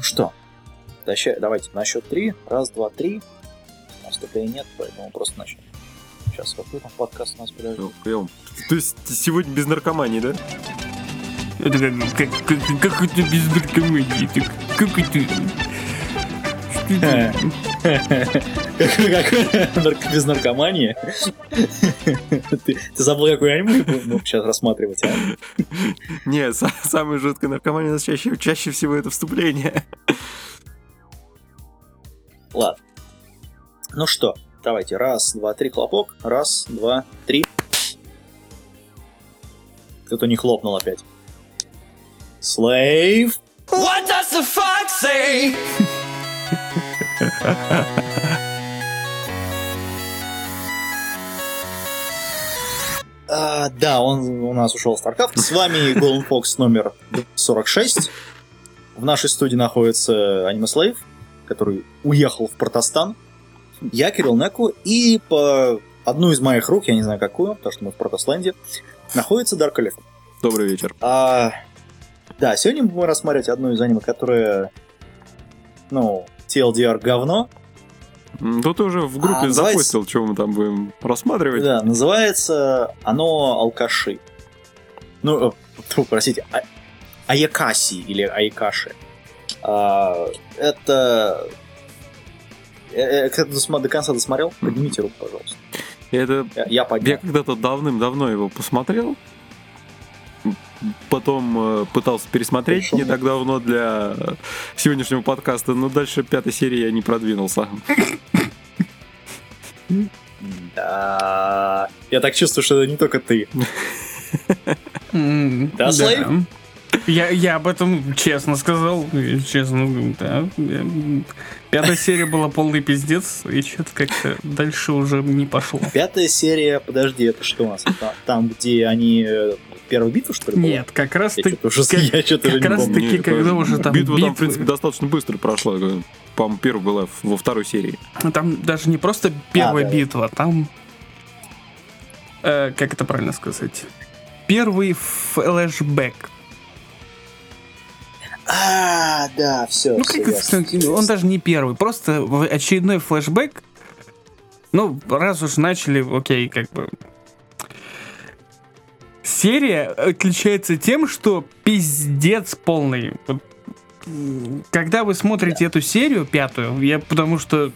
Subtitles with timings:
[0.00, 0.32] Ну что,
[1.40, 2.32] давайте на счет три.
[2.48, 3.20] Раз, два, три.
[4.02, 5.60] Наступления нет, поэтому просто начнем.
[6.32, 7.82] Сейчас, какой там подкаст у нас, подожди.
[8.06, 8.28] Ну,
[8.70, 10.32] То есть сегодня без наркомании, да?
[11.58, 11.78] Это
[12.16, 14.26] как, как, как, как это без наркомании?
[14.78, 14.88] Как
[16.88, 18.42] это?
[18.80, 20.96] Без наркомании?
[22.64, 25.10] Ты забыл, какую аниме мы сейчас рассматривать, а?
[26.24, 29.84] Не, самая жуткая наркомания у нас чаще, чаще всего это вступление.
[32.54, 32.82] Ладно.
[33.92, 34.96] Ну что, давайте.
[34.96, 36.16] Раз, два, три, хлопок.
[36.22, 37.44] Раз, два, три.
[40.06, 41.00] Кто-то не хлопнул опять.
[42.40, 43.32] Slave.
[43.68, 45.54] What does the fuck say?
[53.32, 55.38] А, да, он у нас ушел в StarCraft.
[55.38, 56.92] С вами Golden Fox номер
[57.36, 58.10] 46.
[58.96, 60.98] В нашей студии находится Аниме Слейв,
[61.46, 63.14] который уехал в Протостан.
[63.92, 67.84] Я Кирилл Неку, и по одну из моих рук, я не знаю какую, потому что
[67.84, 68.54] мы в Протосланде,
[69.14, 69.94] находится Дарк Олег.
[70.42, 70.92] Добрый вечер.
[71.00, 71.52] А,
[72.40, 74.72] да, сегодня мы будем рассматривать одну из аниме, которая,
[75.90, 77.48] ну, TLDR говно.
[78.40, 79.78] Ну, ты уже в группе а, называется...
[79.78, 81.62] запустил, что мы там будем рассматривать.
[81.62, 84.18] Да, называется оно «Алкаши».
[85.22, 85.52] Ну, э,
[85.88, 86.60] фу, простите, а...
[87.26, 88.92] Аякаси или Аякаши.
[89.62, 91.48] А, это...
[92.92, 94.52] Э, э, кто до конца досмотрел?
[94.60, 95.56] Поднимите руку, пожалуйста.
[96.10, 96.46] Это...
[96.56, 99.16] Я, я, я когда-то давным-давно его посмотрел
[101.08, 103.04] потом э, пытался пересмотреть Хорошо.
[103.04, 104.14] не так давно для
[104.76, 107.68] сегодняшнего подкаста, но дальше пятой серии я не продвинулся.
[110.74, 111.88] Да.
[112.10, 113.48] Я так чувствую, что это не только ты.
[115.12, 116.26] Да, Слейв?
[117.06, 119.06] Я, я об этом честно сказал,
[119.46, 120.48] честно, да.
[121.70, 125.80] Пятая серия была полный пиздец, и что-то как-то дальше уже не пошло.
[125.92, 127.84] Пятая серия, подожди, это что у нас?
[128.26, 129.54] Там, где они э,
[129.90, 130.58] первую битву, что ли?
[130.58, 131.58] Нет, как раз таки.
[131.62, 133.92] Я что-то Как раз таки, когда уже там.
[133.92, 135.78] Битва там, в принципе, достаточно быстро прошла.
[136.36, 137.98] По-моему, первая была во второй серии.
[138.22, 140.68] Ну, там даже не просто первая а, битва, там.
[142.42, 143.84] Э, как это правильно сказать?
[144.46, 146.30] Первый флешбэк.
[148.46, 149.96] А, да, все.
[149.96, 153.62] Ну, все как, он даже не первый, просто очередной флешбэк.
[154.72, 156.88] Ну, раз уж начали, окей, как бы
[159.40, 163.14] серия отличается тем, что пиздец полный.
[164.70, 167.72] когда вы смотрите эту серию, пятую, я потому что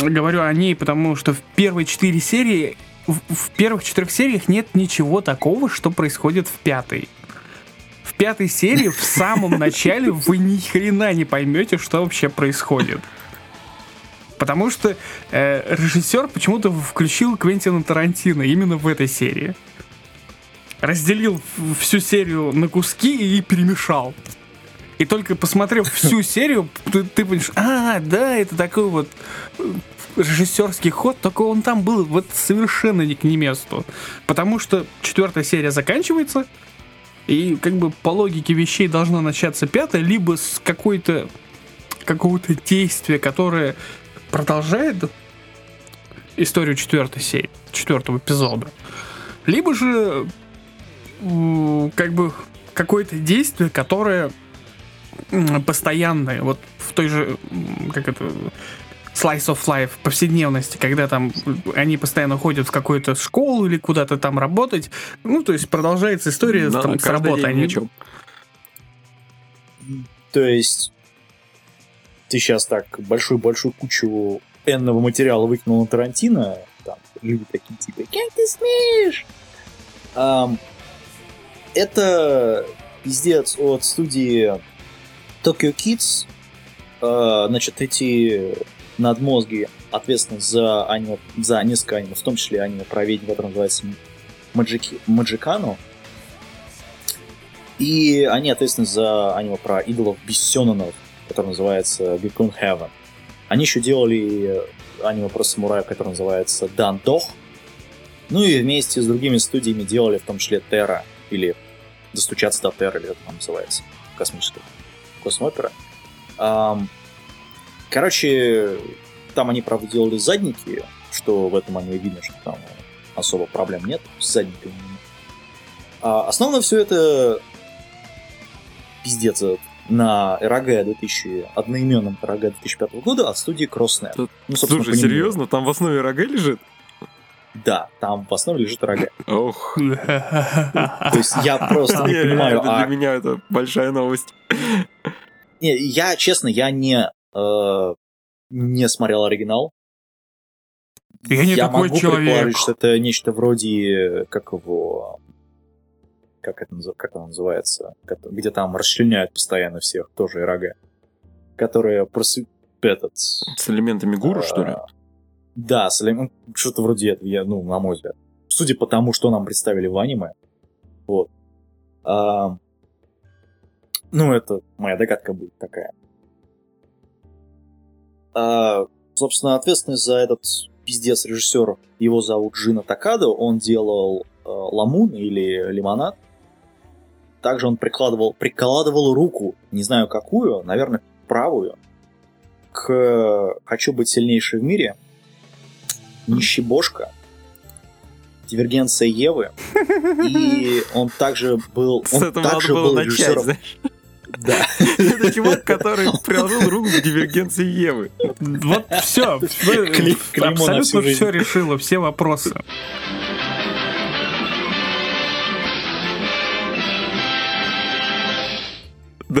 [0.00, 2.76] говорю о ней, потому что в первые четыре серии,
[3.06, 7.08] в, в первых четырех сериях нет ничего такого, что происходит в пятой.
[8.04, 13.00] В пятой серии, в самом начале, вы ни хрена не поймете, что вообще происходит.
[14.38, 14.96] Потому что
[15.32, 19.56] э, режиссер почему-то включил Квентина Тарантино именно в этой серии
[20.80, 21.40] разделил
[21.78, 24.14] всю серию на куски и перемешал.
[24.98, 29.08] И только посмотрев всю серию, ты, ты понимаешь, а, да, это такой вот
[29.58, 29.72] э,
[30.16, 33.84] режиссерский ход, только он там был вот совершенно не к не месту.
[34.26, 36.46] Потому что четвертая серия заканчивается,
[37.26, 41.28] и как бы по логике вещей должна начаться пятая, либо с какой-то
[42.04, 43.76] какого-то действия, которое
[44.30, 44.96] продолжает
[46.36, 48.70] историю четвертой серии, четвертого эпизода.
[49.44, 50.26] Либо же
[51.94, 52.32] как бы
[52.74, 54.30] какое-то действие, которое
[55.66, 57.36] постоянное, вот в той же,
[57.92, 58.32] как это,
[59.14, 61.32] slice of life, повседневности, когда там
[61.74, 64.90] они постоянно ходят в какую-то школу или куда-то там работать.
[65.24, 67.50] Ну, то есть продолжается история Но там, с работой.
[67.50, 67.68] Они...
[70.30, 70.92] То есть
[72.28, 78.34] ты сейчас так большую-большую кучу энного материала выкинул на Тарантино, там люди такие типа «Как
[78.34, 79.26] ты смеешь?»
[80.14, 80.58] um,
[81.74, 82.66] это
[83.02, 84.60] пиздец от студии
[85.42, 86.26] Tokyo Kids.
[87.00, 88.54] А, значит, эти
[88.98, 93.86] надмозги ответственны за аниме, за несколько аниме, в том числе аниме про ведьм, которое называется
[94.54, 95.76] Маджики, Маджикану.
[97.78, 100.94] И они ответственны за аниме про идолов Бессенонов,
[101.28, 102.90] которое называется Gekun Heaven.
[103.48, 104.62] Они еще делали
[105.02, 107.30] аниме про самурая, которое называется Дан Дох.
[108.30, 111.54] Ну и вместе с другими студиями делали в том числе Терра или
[112.18, 113.82] достучаться до Терра, или как там называется,
[114.16, 114.60] космическая
[115.22, 115.72] космопера.
[117.90, 118.78] Короче,
[119.34, 122.58] там они, правда, делали задники, что в этом аниме видно, что там
[123.14, 124.74] особо проблем нет с задниками.
[126.02, 127.40] А основное все это
[129.02, 129.42] пиздец
[129.88, 134.12] на РГ 2000, одноименном РГ 2005 года от студии CrossNet.
[134.16, 135.46] Ну, Слушай, серьезно?
[135.46, 136.60] Там в основе рога лежит?
[137.64, 139.10] Да, там в основе лежит РГ.
[139.26, 139.74] Ох.
[139.76, 144.34] То есть я просто не понимаю, реально, а Для меня это большая новость.
[145.60, 147.94] Не, я, честно, я не, э,
[148.50, 149.72] не смотрел оригинал.
[151.26, 152.26] Я не такой могу человек.
[152.26, 155.20] предположить, что это нечто вроде, как его,
[156.40, 160.76] как это, как оно называется, где там расчленяют постоянно всех, тоже РГ,
[161.56, 162.46] которые просве-
[162.82, 163.16] этот...
[163.16, 164.76] С элементами гуру, что ли?
[165.58, 168.14] Да, с элем- что-то вроде этого, я, ну, на мой взгляд.
[168.46, 170.34] Судя по тому, что нам представили в аниме.
[171.08, 171.30] Вот.
[172.04, 172.56] А,
[174.12, 175.90] ну, это моя догадка будет такая.
[178.34, 180.44] А, собственно, ответственный за этот
[180.84, 186.16] пиздец режиссер, его зовут Джина Такадо, он делал э, Ламун или Лимонад.
[187.42, 191.74] Также он прикладывал, прикладывал руку, не знаю какую, наверное, правую,
[192.70, 194.94] к «Хочу быть сильнейшей в мире»,
[196.28, 197.10] «Нищебошка»,
[198.46, 199.50] «Дивергенция Евы»,
[200.24, 202.04] и он также был...
[202.12, 203.56] Он также был режиссером...
[204.38, 204.66] Да.
[204.98, 208.10] Это чувак, который приложил руку к дивергенции Евы.
[208.38, 209.40] Вот все.
[209.40, 212.54] Абсолютно все решило, все вопросы.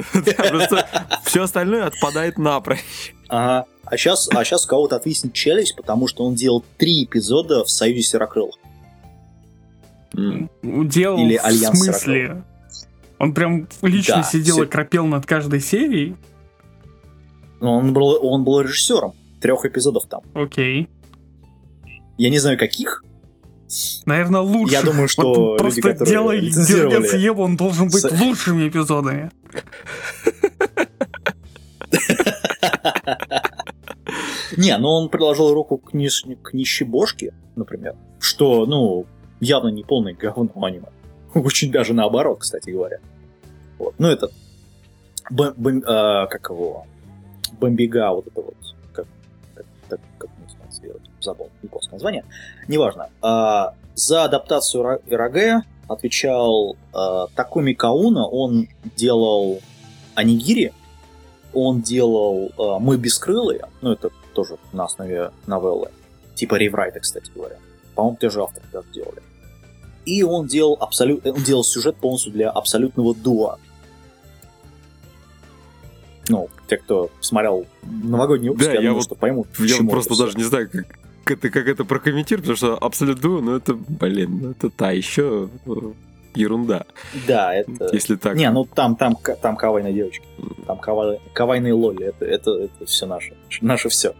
[0.48, 0.86] Просто
[1.24, 3.14] все остальное отпадает напрочь.
[3.28, 3.66] Ага.
[3.84, 7.70] А сейчас, а сейчас у кого-то отвиснет челюсть, потому что он делал три эпизода в
[7.70, 8.56] Союзе Серокрылых.
[10.14, 10.50] М.
[10.62, 12.42] Делал Или в Альянс смысле.
[13.18, 16.16] Он прям лично Да, сидел все- и кропел над каждой серией.
[17.60, 20.20] Он был, он был режиссером трех эпизодов там.
[20.34, 20.88] Окей.
[22.16, 23.04] Я не знаю каких.
[24.06, 24.72] Наверное, лучше.
[24.74, 29.30] Я думаю, что Вот люди, просто делай Дивергенция Евы, он должен быть С- лучшими эпизодами.
[34.56, 39.06] Не, ну он приложил руку к, ниш- к нищебошке, например, что, ну,
[39.40, 40.88] явно не полное говно аниме.
[41.34, 42.98] Очень даже наоборот, кстати говоря.
[43.78, 43.94] Вот.
[43.98, 44.30] Ну, это...
[45.30, 46.86] Б- б- а, как его?
[47.60, 48.54] Бомбига, вот это вот.
[51.18, 52.24] Вот забыл японское название.
[52.68, 53.08] Неважно.
[53.22, 58.26] А, за адаптацию Ра- РГ отвечал а, Такуми Кауна.
[58.26, 59.60] Он делал
[60.14, 60.72] Анигири,
[61.54, 65.90] он делал э, «Мы бескрылые», ну, это тоже на основе новеллы,
[66.34, 67.56] типа реврайта, кстати говоря.
[67.94, 69.22] По-моему, те же авторы даже делали.
[70.04, 71.26] И он делал, абсолют...
[71.26, 73.58] он делал сюжет полностью для абсолютного дуа.
[76.28, 79.90] Ну, те, кто смотрел новогодний выпуск, Да, я, я думаю, вот- что поймут, Я чему
[79.90, 80.84] просто это даже не знаю, как
[81.30, 85.70] это, как это прокомментировать, потому что Duo, ну это, блин, ну это та еще э,
[86.34, 86.86] ерунда,
[87.26, 87.88] Да, это...
[87.92, 88.36] если так.
[88.36, 90.26] Не, ну там, там, там кавайные девочки,
[90.66, 91.20] там кавай...
[91.32, 94.14] кавайные лоли, это, это, это все наше, наше все.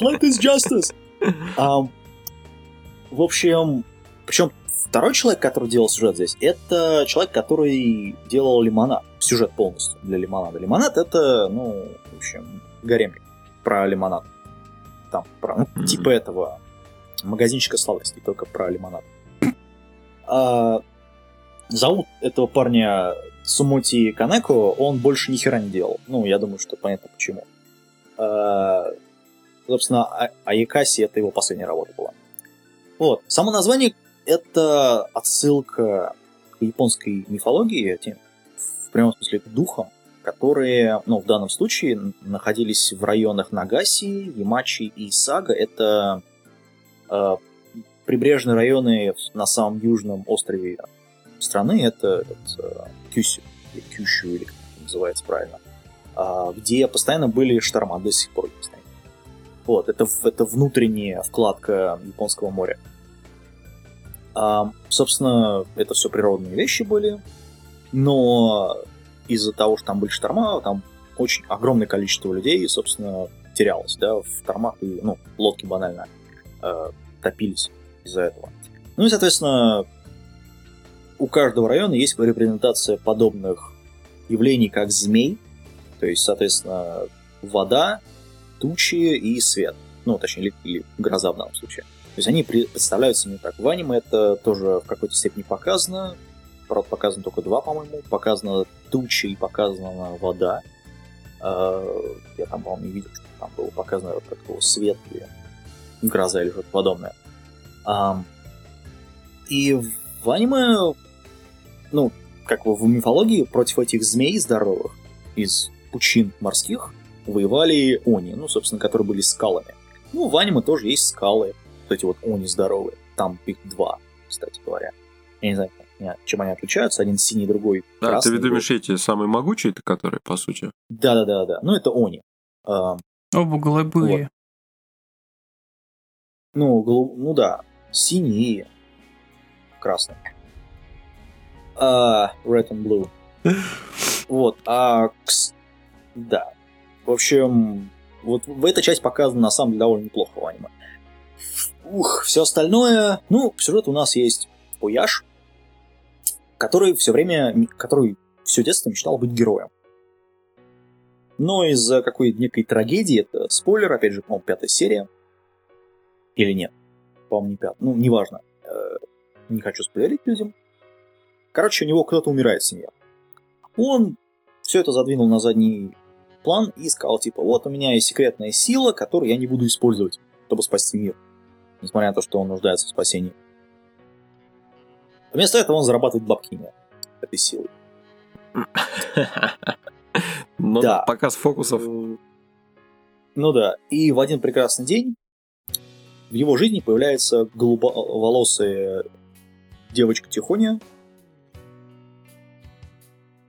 [0.00, 0.94] Flight is justice!
[1.56, 1.90] Ам,
[3.10, 3.84] в общем,
[4.26, 10.18] причем второй человек, который делал сюжет здесь, это человек, который делал лимонад, сюжет полностью для
[10.18, 10.58] лимонада.
[10.58, 13.22] Лимонад это, ну, в общем, гаремник
[13.62, 14.24] про лимонад.
[15.10, 15.86] Там, про, ну, Мгм.
[15.86, 16.60] типа этого
[17.24, 19.02] магазинчика сладостей, только про лимонад.
[20.26, 20.80] А,
[21.68, 25.98] зовут этого парня Сумути Канеко, он больше ни хера не делал.
[26.06, 27.44] Ну, я думаю, что понятно почему.
[28.16, 28.86] А,
[29.66, 32.10] собственно, А- Аякаси это его последняя работа была.
[32.98, 33.22] Вот.
[33.26, 33.94] Само название
[34.26, 36.14] это отсылка
[36.50, 38.18] к японской мифологии, тем-
[38.56, 39.88] в прямом смысле к духам,
[40.22, 45.52] которые, ну, в данном случае находились в районах Нагаси, Ямачи и Сага.
[45.52, 46.22] Это
[47.08, 47.36] э,
[48.04, 50.78] прибрежные районы на самом южном острове
[51.38, 51.82] страны.
[51.82, 53.42] Это, этот, э, Кюсю,
[53.74, 55.58] или Кющу, или как это называется правильно.
[56.14, 58.50] А, где постоянно были шторма, до сих пор.
[59.66, 62.78] Вот, это, это внутренняя вкладка Японского моря.
[64.34, 67.20] А, собственно, это все природные вещи были,
[67.92, 68.76] но
[69.34, 70.82] из-за того, что там были шторма, там
[71.16, 76.06] очень огромное количество людей, собственно, терялось, да, в штормах, и, ну, лодки банально
[76.62, 76.90] э,
[77.22, 77.70] топились
[78.04, 78.50] из-за этого.
[78.96, 79.84] Ну и, соответственно,
[81.18, 83.72] у каждого района есть репрезентация подобных
[84.28, 85.38] явлений, как змей,
[85.98, 87.02] то есть, соответственно,
[87.42, 88.00] вода,
[88.58, 89.76] тучи и свет.
[90.06, 91.84] Ну, точнее, или, гроза в данном случае.
[91.84, 93.58] То есть они представляются мне так.
[93.58, 96.16] В аниме это тоже в какой-то степени показано.
[96.68, 98.00] Правда, показано только два, по-моему.
[98.08, 100.62] Показано тучи и показана вода.
[101.42, 102.02] Э,
[102.38, 105.26] Я там, по-моему, видел, что там было показано такого свет или
[106.02, 107.14] гроза или что-то подобное.
[107.84, 108.24] Ам,
[109.48, 110.94] И в аниме,
[111.92, 112.12] ну,
[112.46, 114.92] как в мифологии, против этих змей здоровых
[115.36, 116.92] из пучин морских
[117.26, 119.74] воевали они, ну, собственно, которые были скалами.
[120.12, 121.54] Ну, в аниме тоже есть скалы,
[121.88, 122.96] вот эти вот они здоровые.
[123.16, 124.90] Там их два, кстати говоря.
[125.40, 125.70] Я не знаю,
[126.24, 127.02] чем они отличаются.
[127.02, 128.32] Один синий, другой да, красный.
[128.32, 130.70] ты думаешь, эти самые могучие, которые, по сути?
[130.88, 131.58] Да-да-да, да.
[131.62, 132.22] Ну, это они.
[132.64, 132.96] А,
[133.34, 134.22] Оба голубые.
[134.22, 134.30] Вот.
[136.54, 137.16] Ну, голуб...
[137.16, 137.60] ну да,
[137.92, 138.66] синие,
[139.80, 140.18] красные.
[141.76, 143.08] Uh, red and blue.
[144.28, 145.10] вот, а,
[146.14, 146.52] да.
[147.06, 147.90] В общем,
[148.22, 150.68] вот в эта часть показана на самом деле довольно неплохо в аниме.
[151.84, 153.20] Ух, все остальное...
[153.30, 154.48] Ну, сюжет у нас есть
[154.80, 155.24] Ояш,
[156.60, 159.68] который все время, который все детство мечтал быть героем.
[161.38, 165.08] Но из-за какой некой трагедии, это спойлер, опять же, по-моему, пятая серия,
[166.36, 166.70] или нет,
[167.30, 168.68] по-моему, не пятая, ну, неважно, э,
[169.48, 170.54] не хочу спойлерить людям.
[171.52, 172.90] Короче, у него кто-то умирает в семье.
[173.78, 174.18] Он
[174.60, 175.96] все это задвинул на задний
[176.44, 180.20] план и сказал, типа, вот у меня есть секретная сила, которую я не буду использовать,
[180.46, 181.16] чтобы спасти мир.
[181.80, 183.32] Несмотря на то, что он нуждается в спасении.
[185.32, 186.58] Вместо этого он зарабатывает бабки
[187.20, 187.68] этой силой.
[190.58, 191.04] Ну, да.
[191.06, 191.82] показ фокусов.
[191.84, 193.76] Ну да.
[193.88, 195.14] И в один прекрасный день
[196.30, 199.04] в его жизни появляется голубоволосая
[199.92, 200.80] девочка Тихоня,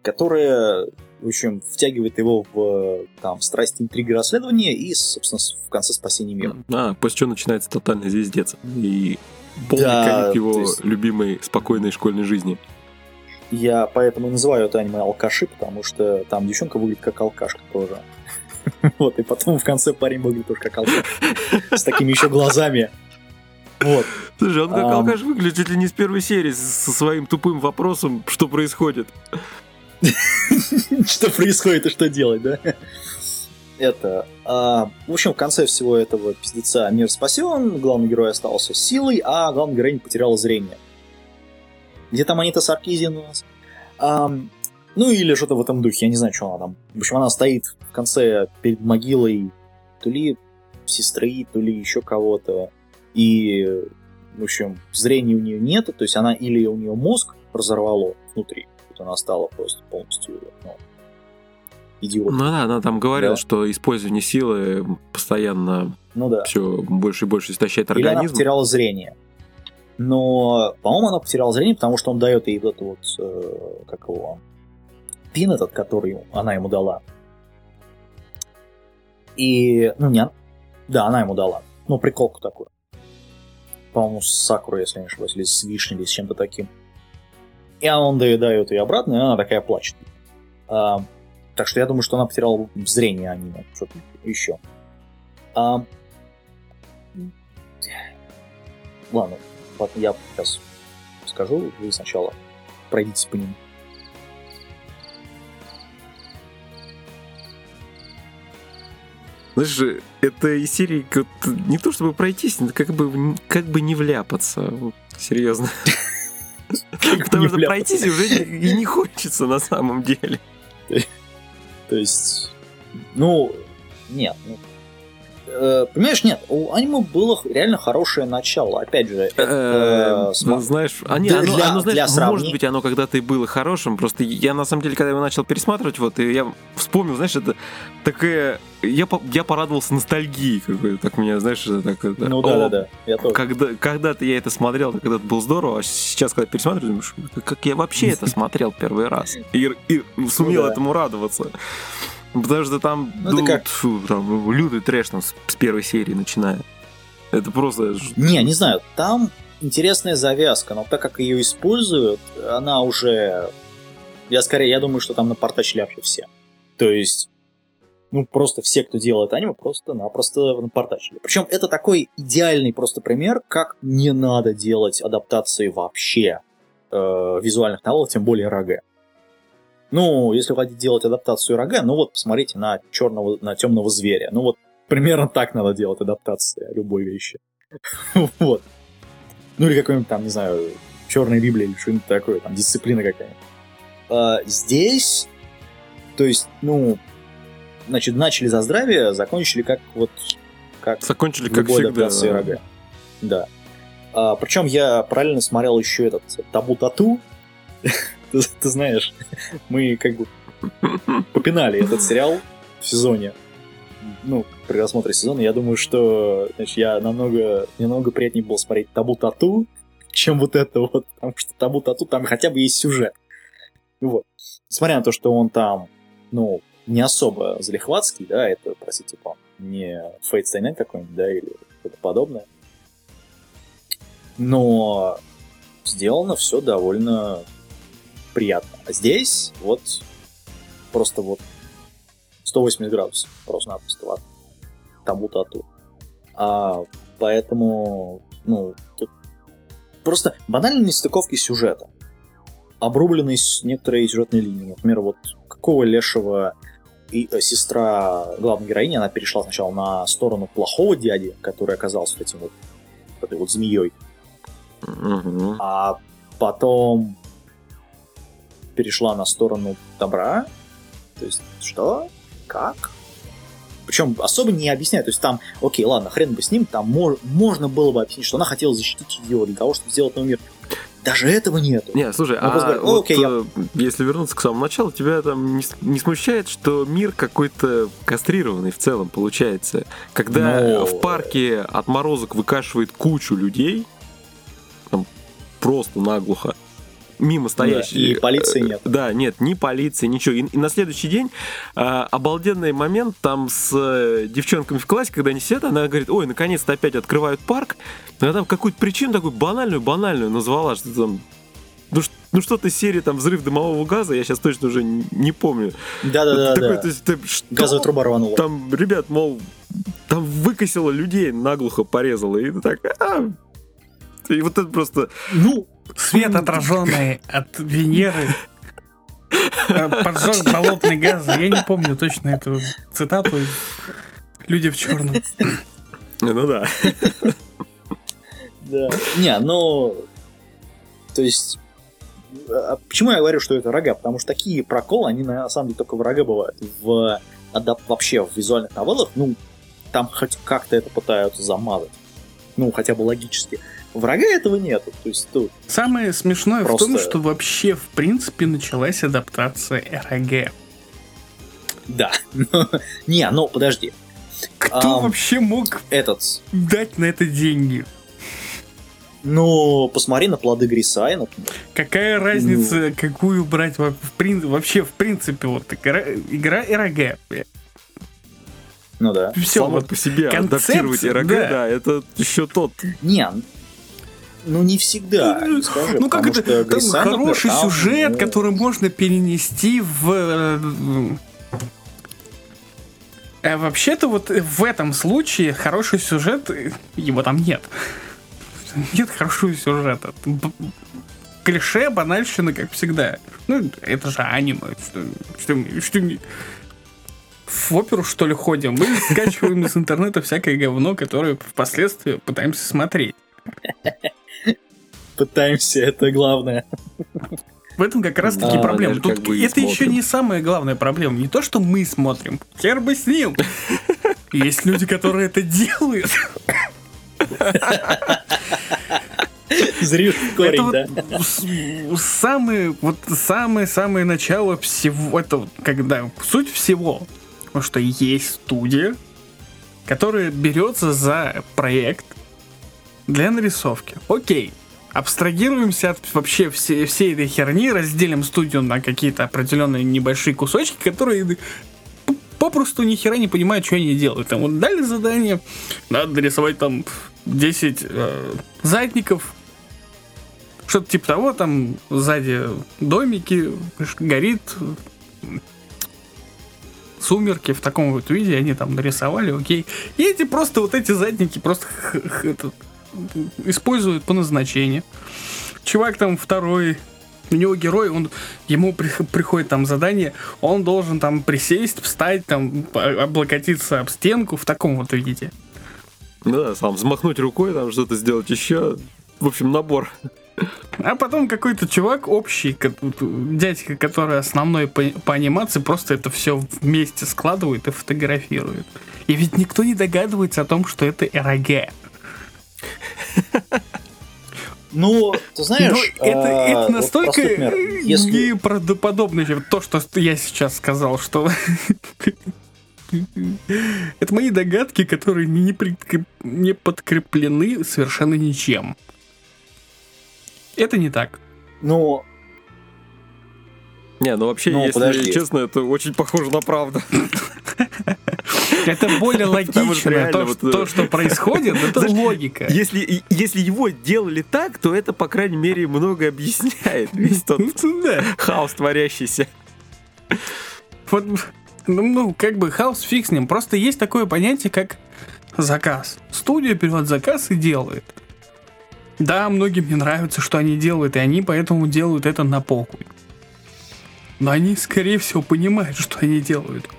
[0.01, 0.87] которая,
[1.21, 6.55] в общем, втягивает его в там, страсть интриги расследования и, собственно, в конце спасения мира.
[6.73, 8.55] А, после чего начинается тотальный звездец.
[8.63, 9.19] И
[9.69, 10.83] полный да, конец его есть...
[10.83, 12.57] любимой спокойной школьной жизни.
[13.51, 18.01] Я поэтому называю это аниме алкаши, потому что там девчонка выглядит как алкашка тоже.
[18.99, 21.03] Вот, и потом в конце парень выглядит тоже как алкаш.
[21.71, 22.91] С такими еще глазами.
[23.79, 24.05] Вот.
[24.37, 24.97] Слушай, он как а...
[24.97, 29.07] алкаш выглядит чуть ли не с первой серии, со своим тупым вопросом, что происходит.
[31.05, 32.57] Что происходит и что делать, да?
[33.81, 34.27] Это.
[34.45, 39.51] А, в общем, в конце всего этого пиздеца мир спасен, главный герой остался силой, а
[39.51, 40.77] главный герой потерял зрение.
[42.11, 43.43] Где там Анита Саркизин у нас?
[43.97, 44.29] А,
[44.95, 46.75] ну или что-то в этом духе, я не знаю, что она там.
[46.93, 49.49] В общем, она стоит в конце перед могилой
[49.99, 50.37] то ли
[50.85, 52.69] сестры, то ли еще кого-то.
[53.15, 53.65] И,
[54.37, 58.67] в общем, зрения у нее нет, то есть она или у нее мозг разорвало внутри,
[58.95, 60.77] то она стала просто полностью ну,
[62.01, 62.37] идиотом.
[62.37, 63.41] Ну да, она там говорила, да.
[63.41, 66.43] что использование силы постоянно ну, да.
[66.43, 68.11] все больше и больше истощает организм.
[68.11, 69.15] Или она потеряла зрение.
[69.97, 74.07] Но, по-моему, она потеряла зрение, потому что он дает ей вот этот вот, э, как
[74.07, 74.39] его,
[75.31, 77.01] пин этот, который она ему дала.
[79.37, 80.29] И, ну, не,
[80.87, 81.61] да, она ему дала.
[81.87, 82.69] Ну, приколку такую.
[83.93, 86.67] По-моему, с сакурой, если не ошибаюсь, или с вишней, или с чем-то таким.
[87.79, 89.95] И он доедает ее обратно, и она такая плачет.
[91.55, 93.93] Так что я думаю, что она потеряла зрение, а не что-то
[94.23, 94.57] еще.
[95.53, 95.83] А,
[99.11, 99.37] ладно,
[99.95, 100.59] я сейчас
[101.25, 102.33] скажу, вы сначала
[102.89, 103.53] пройдитесь по нему.
[109.55, 111.27] Знаешь, это из серии вот,
[111.67, 114.73] не то чтобы пройтись, но как бы, как бы не вляпаться.
[115.17, 115.69] Серьезно.
[116.91, 120.39] Потому что пройтись уже и не хочется на самом деле.
[121.91, 122.49] То есть,
[123.15, 123.53] ну,
[124.09, 124.57] нет, ну,
[125.53, 128.81] Э, понимаешь, нет, у аниме было реально хорошее начало.
[128.81, 132.81] Опять же, это, э, ну, знаешь, они, для, оно, оно, знаешь, для может быть, оно
[132.81, 133.97] когда-то и было хорошим.
[133.97, 137.55] Просто я на самом деле, когда его начал пересматривать, вот, и я вспомнил, знаешь, это
[138.03, 143.17] такая я, я порадовался ностальгии какой-то, так меня, знаешь, так Ну да, да, да, я
[143.17, 143.33] тоже.
[143.35, 147.65] Когда, когда-то я это смотрел, когда это было здорово, а сейчас, когда пересматриваю, думаешь, как
[147.65, 151.51] я вообще это смотрел первый раз и, и сумел ну, этому радоваться.
[152.33, 153.65] Потому что там, ну, ну как?
[153.67, 156.59] Фу, там лютый трэш там с, с первой серии начиная.
[157.31, 157.95] Это просто...
[158.15, 159.29] Не, не знаю, там
[159.61, 162.19] интересная завязка, но так как ее используют,
[162.49, 163.49] она уже...
[164.29, 166.27] Я скорее, я думаю, что там напортачили вообще все.
[166.77, 167.29] То есть,
[168.11, 171.19] ну, просто все, кто делает аниме, просто-напросто напортачили.
[171.21, 176.39] Причем это такой идеальный просто пример, как не надо делать адаптации вообще
[176.91, 178.83] э, визуальных новелл, тем более РГ.
[179.91, 184.29] Ну, если хотите делать адаптацию рога, ну вот посмотрите на черного, на темного зверя.
[184.31, 184.55] Ну вот
[184.87, 187.39] примерно так надо делать адаптация любой вещи.
[188.39, 188.61] вот.
[189.57, 190.71] Ну или какой-нибудь там, не знаю,
[191.07, 193.37] черная Библия или что-нибудь такое, там дисциплина какая-нибудь.
[194.09, 195.27] А, здесь,
[196.15, 196.97] то есть, ну,
[197.87, 200.09] значит, начали за здравие, закончили как вот
[200.81, 202.09] как закончили как всегда.
[202.09, 202.33] Да.
[202.33, 202.61] Рога.
[203.21, 203.45] Да.
[204.13, 207.19] А, причем я параллельно смотрел еще этот табу тату
[208.31, 209.13] ты, ты знаешь,
[209.69, 210.27] мы как бы
[211.33, 212.39] попинали этот сериал
[212.79, 213.33] в сезоне.
[214.23, 219.15] Ну, при рассмотре сезона, я думаю, что значит, я намного, намного приятнее было смотреть Табу
[219.15, 219.65] Тату,
[220.11, 223.13] чем вот это вот, потому что Табу Тату там хотя бы есть сюжет.
[223.99, 224.23] Вот.
[224.69, 225.87] Несмотря на то, что он там,
[226.31, 231.53] ну, не особо залихватский, да, это, простите, по не Fate Stay Night какой-нибудь, да, или
[231.81, 232.45] что-то подобное.
[234.37, 235.19] Но
[235.85, 237.43] сделано все довольно
[238.33, 238.69] приятно.
[238.85, 239.81] А здесь вот
[240.91, 241.39] просто вот
[242.43, 244.21] 180 градусов просто-напросто от
[245.05, 245.65] тому-то оттуда.
[246.33, 246.83] А,
[247.19, 249.09] поэтому, ну, тут
[250.03, 251.87] просто банальные нестыковки сюжета.
[252.79, 254.69] Обрубленные некоторые сюжетные линии.
[254.69, 256.55] Например, вот какого лешего
[257.11, 262.27] и э, сестра главной героини, она перешла сначала на сторону плохого дяди, который оказался вот
[262.27, 262.51] этим вот
[263.21, 263.93] этой вот змеей.
[264.81, 265.57] Мгм.
[265.59, 265.99] А
[266.39, 267.17] потом
[268.75, 270.45] перешла на сторону добра.
[271.19, 272.07] То есть, что?
[272.47, 272.91] Как?
[273.85, 275.05] Причем особо не объясняют.
[275.05, 278.25] То есть там, окей, ладно, хрен бы с ним, там мож- можно было бы объяснить,
[278.25, 280.39] что она хотела защитить ее для того, чтобы сделать новый мир.
[281.03, 281.91] Даже этого нету.
[281.95, 285.21] Не, слушай, Ну, а говорю, вот, окей, я- э, если вернуться к самому началу, тебя
[285.23, 289.85] там не, не смущает, что мир какой-то кастрированный в целом получается?
[290.13, 293.87] Когда Ну, в парке отморозок выкашивает кучу людей,
[294.91, 295.07] там
[295.59, 296.53] просто наглухо,
[297.21, 298.11] мимо стоящие.
[298.11, 298.81] и полиции нет.
[298.83, 300.35] Да, нет, ни полиции, ничего.
[300.35, 301.31] И, и на следующий день
[301.75, 306.25] а, обалденный момент там с э, девчонками в классе, когда они сидят, она говорит, ой,
[306.25, 307.77] наконец-то опять открывают парк.
[308.19, 311.21] Она там какую-то причину такую банальную-банальную назвала, что там
[311.91, 312.01] ну,
[312.31, 315.73] ну что-то из серии там взрыв дымового газа, я сейчас точно уже не помню.
[316.03, 316.55] Да-да-да.
[316.55, 316.77] Такой, да.
[316.77, 317.45] то есть, ты что?
[317.51, 318.35] Газовая труба рванула.
[318.37, 319.39] Там, ребят, мол,
[320.07, 322.37] там выкосило людей, наглухо порезало.
[322.37, 323.29] И ты так, «А».
[324.29, 325.09] И вот это просто...
[325.33, 328.29] Ну, Свет, отраженный от Венеры,
[329.69, 331.27] э, поджег болотный газ.
[331.27, 332.59] Я не помню точно эту
[332.93, 333.39] цитату.
[334.47, 335.15] Люди в черном.
[336.21, 336.67] Ну да.
[338.61, 338.89] Да.
[339.17, 339.95] Не, ну...
[341.13, 341.59] То есть...
[342.49, 343.95] а Почему я говорю, что это рога?
[343.95, 346.55] Потому что такие проколы, они на самом деле только в рога бывают.
[346.81, 347.19] В
[347.53, 349.35] адап- вообще в визуальных новеллах, ну,
[349.91, 351.89] там хоть как-то это пытаются замазать.
[352.55, 353.59] Ну, хотя бы логически.
[353.93, 354.91] Врага этого нету.
[355.03, 360.51] То есть тут Самое смешное в том, Просто- что вообще, в принципе, началась адаптация РГ.
[361.87, 362.11] Да.
[363.07, 363.91] Не, ну подожди.
[364.57, 365.03] Кто Ам.
[365.03, 366.41] вообще мог Этот.
[366.51, 367.85] дать на это деньги?
[369.23, 371.51] Ну, посмотри на плоды Грисай, например.
[371.75, 372.25] Какая Ну.
[372.25, 376.01] разница, какую брать в прин- вообще, в принципе, вот игра,
[376.31, 377.19] игра РГ.
[378.99, 379.31] Ну да.
[379.33, 381.49] Все, Само вот по себе концепция, адаптировать РГ, да.
[381.49, 381.67] да.
[381.67, 382.71] это еще тот.
[383.01, 383.27] Не,
[384.45, 386.41] ну не всегда, Ну, не скажи, Ну как это?
[386.41, 390.11] Там Грисай, например, хороший там, сюжет, ну, который можно перенести в...
[393.41, 396.49] э, Вообще-то вот в этом случае хороший сюжет,
[396.95, 397.61] его там нет.
[398.93, 400.13] Нет хорошего сюжета.
[401.43, 403.17] Клише, банальщина, как всегда.
[403.47, 404.59] Ну, это же аниме.
[405.39, 405.99] Что, что, что
[407.51, 408.75] в оперу, что ли, ходим?
[408.75, 413.15] Мы скачиваем из интернета всякое говно, которое впоследствии пытаемся смотреть.
[415.21, 416.65] Пытаемся, это главное.
[417.77, 418.95] В этом как раз таки Да, проблема.
[418.95, 421.19] Тут как бы это еще не самая главная проблема.
[421.19, 422.39] Не то, что мы смотрим.
[422.59, 423.35] Хер бы с ним.
[424.33, 426.09] Есть люди, которые это делают.
[429.79, 431.03] Зришь корень, это да?
[431.87, 437.05] вот самое, вот самое-самое начало всего, это когда суть всего,
[437.45, 438.95] потому что есть студия,
[439.85, 442.05] которая берется за проект
[443.07, 443.97] для нарисовки.
[444.07, 444.53] Окей,
[444.93, 451.37] абстрагируемся от вообще все, всей этой херни, разделим студию на какие-то определенные небольшие кусочки, которые
[452.39, 454.29] попросту ни хера не понимают, что они делают.
[454.29, 455.39] Там вот дали задание,
[455.89, 456.83] надо нарисовать там
[457.25, 459.33] 10 э, задников,
[460.65, 462.47] что-то типа того, там сзади
[462.79, 463.51] домики,
[463.99, 464.41] горит,
[466.99, 469.65] сумерки в таком вот виде, они там нарисовали, окей.
[469.97, 471.67] И эти просто вот эти задники просто
[472.23, 472.53] этот,
[473.45, 474.83] используют по назначению.
[475.63, 476.77] Чувак там второй,
[477.29, 478.09] у него герой, он,
[478.47, 484.45] ему при- приходит там задание, он должен там присесть, встать, там, облокотиться об стенку в
[484.45, 485.31] таком вот виде.
[486.25, 488.77] Да, сам взмахнуть рукой, там что-то сделать еще.
[489.19, 489.91] В общем, набор.
[490.79, 492.57] А потом какой-то чувак общий,
[493.01, 498.65] дядька, который основной по, по анимации, просто это все вместе складывает и фотографирует.
[499.07, 501.71] И ведь никто не догадывается о том, что это РГ.
[504.73, 508.31] Ну, ты знаешь, ну, это, а, это настолько вот пример, если...
[508.31, 511.29] неправдоподобно, чем то, что я сейчас сказал, что
[513.99, 516.03] это мои догадки, которые не, прикреп...
[516.23, 518.77] не подкреплены совершенно ничем.
[520.55, 521.19] Это не так.
[521.61, 522.05] Ну,
[524.01, 525.11] не, ну вообще, ну, если подожди.
[525.13, 526.81] честно, это очень похоже на правду.
[528.65, 530.09] Это более логично.
[530.11, 532.47] То, вот, то, что происходит, это знаешь, логика.
[532.49, 536.89] Если, если его делали так, то это, по крайней мере, много объясняет.
[536.93, 537.41] Весь тот
[538.17, 539.27] хаос творящийся.
[540.89, 541.05] Вот,
[541.67, 543.27] ну, ну, как бы хаос фиг с ним.
[543.27, 544.77] Просто есть такое понятие, как
[545.37, 545.97] заказ.
[546.11, 547.83] Студия берет заказ и делает.
[548.99, 552.85] Да, многим не нравится, что они делают, и они поэтому делают это на похуй.
[554.19, 556.69] Но они, скорее всего, понимают, что они делают.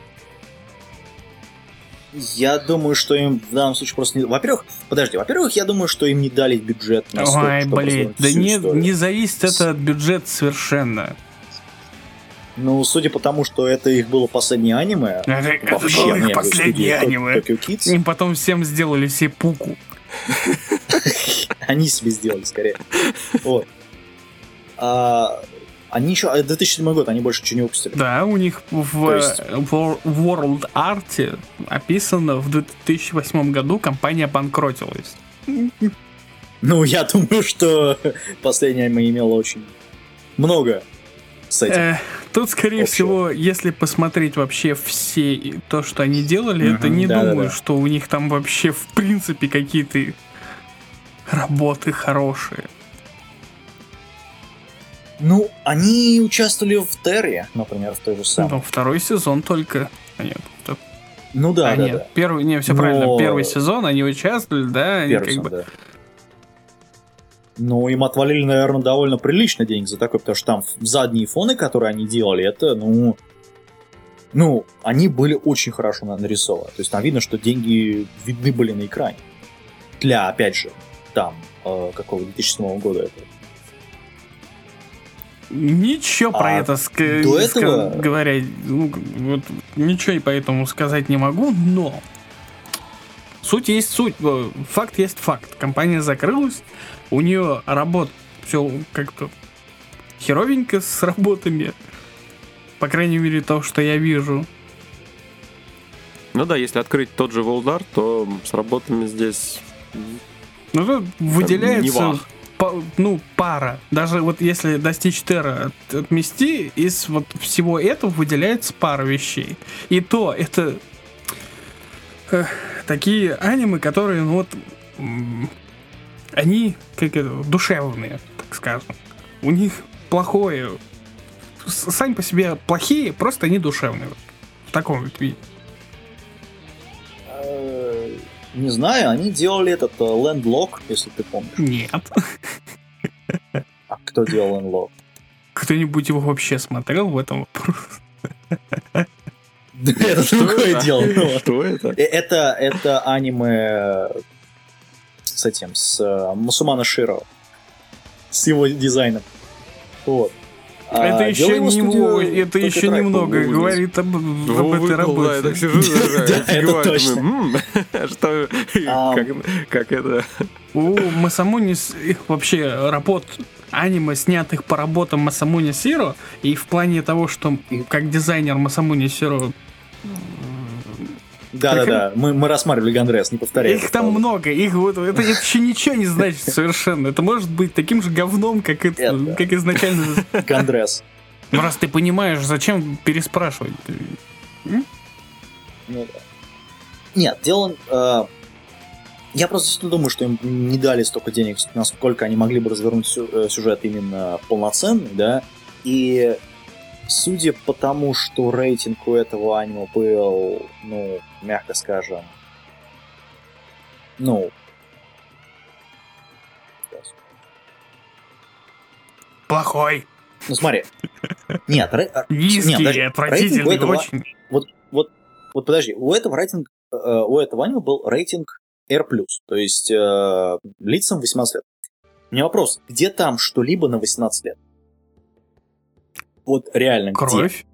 [2.13, 4.25] Я думаю, что им в данном случае просто не...
[4.25, 8.31] Во-первых, подожди, во-первых, я думаю, что им не дали бюджет на столько, Ой, блин, да
[8.33, 11.17] не, не зависит это от бюджета совершенно.
[12.57, 16.35] Ну, судя по тому, что это их было последнее аниме, это, вообще, это было их
[16.35, 17.39] последнее аниме.
[17.39, 17.91] Tokyo Kids.
[17.91, 19.77] Им потом всем сделали все пуку.
[21.61, 22.77] Они себе сделали, скорее.
[23.43, 23.67] Вот.
[24.77, 25.43] А,
[25.93, 27.95] они еще, 2007 год, они больше ничего не выпустили.
[27.95, 29.43] Да, у них в, есть...
[29.51, 35.15] в World Art описано в 2008 году компания банкротилась.
[36.63, 37.99] Ну, я думаю, что
[38.41, 39.65] последняя мы имела очень
[40.39, 40.83] много
[41.51, 41.77] с этим.
[41.77, 41.99] Э,
[42.33, 42.95] тут, скорее общего.
[42.95, 47.45] всего, если посмотреть вообще все то, что они делали, угу, это не да, думаю, да,
[47.45, 47.51] да.
[47.51, 50.15] что у них там вообще в принципе какие-то
[51.31, 52.65] работы хорошие.
[55.23, 58.51] Ну, они участвовали в Терре, например, в той же самой.
[58.51, 59.89] Ну, второй сезон только.
[60.19, 60.37] А нет,
[61.35, 62.07] ну да, а, да, нет, да.
[62.15, 62.79] Первый, не, все Но...
[62.79, 63.19] правильно.
[63.19, 65.51] Первый сезон они участвовали, да, они Первый как сезон, бы.
[65.51, 65.65] Да.
[67.59, 71.91] Ну, им отвалили, наверное, довольно прилично денег за такое, потому что там задние фоны, которые
[71.91, 73.17] они делали, это, ну,
[74.33, 76.69] ну, они были очень хорошо нарисованы.
[76.69, 79.19] То есть там видно, что деньги видны были на экране.
[80.01, 80.71] Для, опять же,
[81.13, 83.21] там, э, какого 2007 года это
[85.53, 87.91] Ничего а про это ск- до этого...
[87.91, 89.41] говоря, ну, вот,
[89.77, 92.01] ничего по этому сказать не могу, но
[93.43, 95.55] суть есть суть, э, факт есть факт.
[95.57, 96.63] Компания закрылась,
[97.11, 98.11] у нее работа
[98.47, 99.29] все как-то
[100.21, 101.75] херовенько с работами,
[102.79, 104.47] по крайней мере то, что я вижу.
[106.33, 109.61] Ну да, если открыть тот же Волдар, то с работами здесь
[110.73, 112.19] ну, тут выделяется
[112.97, 113.81] ну, пара.
[113.91, 119.57] Даже вот если достичь Терра отмести, из вот всего этого выделяется пара вещей.
[119.89, 120.77] И то это
[122.31, 122.45] э,
[122.87, 124.49] такие анимы, которые, ну вот,
[126.33, 128.95] они как это, душевные, так скажем.
[129.43, 129.73] У них
[130.09, 130.71] плохое,
[131.67, 134.09] сами по себе плохие, просто они душевные.
[134.69, 135.37] В таком вот виде.
[138.55, 141.59] Не знаю, они делали этот uh, Landlock, если ты помнишь.
[141.59, 141.91] Нет.
[143.89, 144.91] А кто делал Landlock?
[145.55, 148.01] Кто-нибудь его вообще смотрел в этом вопросе?
[149.85, 151.39] Это другое дело.
[151.39, 151.89] Что это?
[151.89, 154.09] Э, это это аниме
[155.25, 157.21] с этим, с э, Мусумана Широ.
[158.31, 159.23] С его дизайном.
[160.07, 160.33] Вот.
[160.95, 165.29] А, это еще, не, это еще немного говорит об, об этой работе.
[165.29, 167.63] Да, я так сижу, это точно.
[168.09, 168.49] Что,
[169.69, 170.25] как это?
[170.75, 171.75] У Масамуни
[172.29, 173.25] вообще работ
[173.71, 177.57] аниме, снятых по работам Масамуни Сиро, и в плане того, что
[177.89, 179.53] как дизайнер Масамуни Сиро
[181.53, 182.13] да, да, да.
[182.15, 183.75] Мы, мы рассматривали Гандрес, не повторяй.
[183.75, 184.51] Их там много.
[184.51, 187.09] Их вот это, это еще ничего не значит совершенно.
[187.09, 189.35] Это может быть таким же говном, как, это, это.
[189.37, 190.07] как изначально.
[190.47, 191.03] Гандрес.
[191.51, 193.73] Ну, раз ты понимаешь, зачем переспрашивать?
[194.65, 194.85] Ну
[195.89, 196.21] да.
[197.15, 197.75] Нет, дело...
[197.91, 198.25] Э,
[199.35, 203.49] я просто думаю, что им не дали столько денег, насколько они могли бы развернуть э,
[203.51, 205.43] сюжет именно полноценный, да,
[205.85, 206.37] и
[207.09, 212.25] Судя по тому, что рейтинг у этого аниме был, ну, мягко скажем,
[214.19, 214.51] ну...
[219.49, 220.07] Плохой.
[220.49, 220.85] Ну смотри.
[221.69, 222.11] Нет, ре...
[222.15, 223.93] А, Низкий, нет, подожди, отвратительный, у этого...
[223.93, 224.23] очень.
[224.51, 225.11] Вот, вот,
[225.53, 229.05] вот подожди, у этого рейтинг, э, у этого аниме был рейтинг R+,
[229.47, 231.65] то есть э, лицам 18 лет.
[232.31, 234.59] У меня вопрос, где там что-либо на 18 лет?
[236.45, 237.65] Вот реально Кровь?
[237.65, 237.67] Где?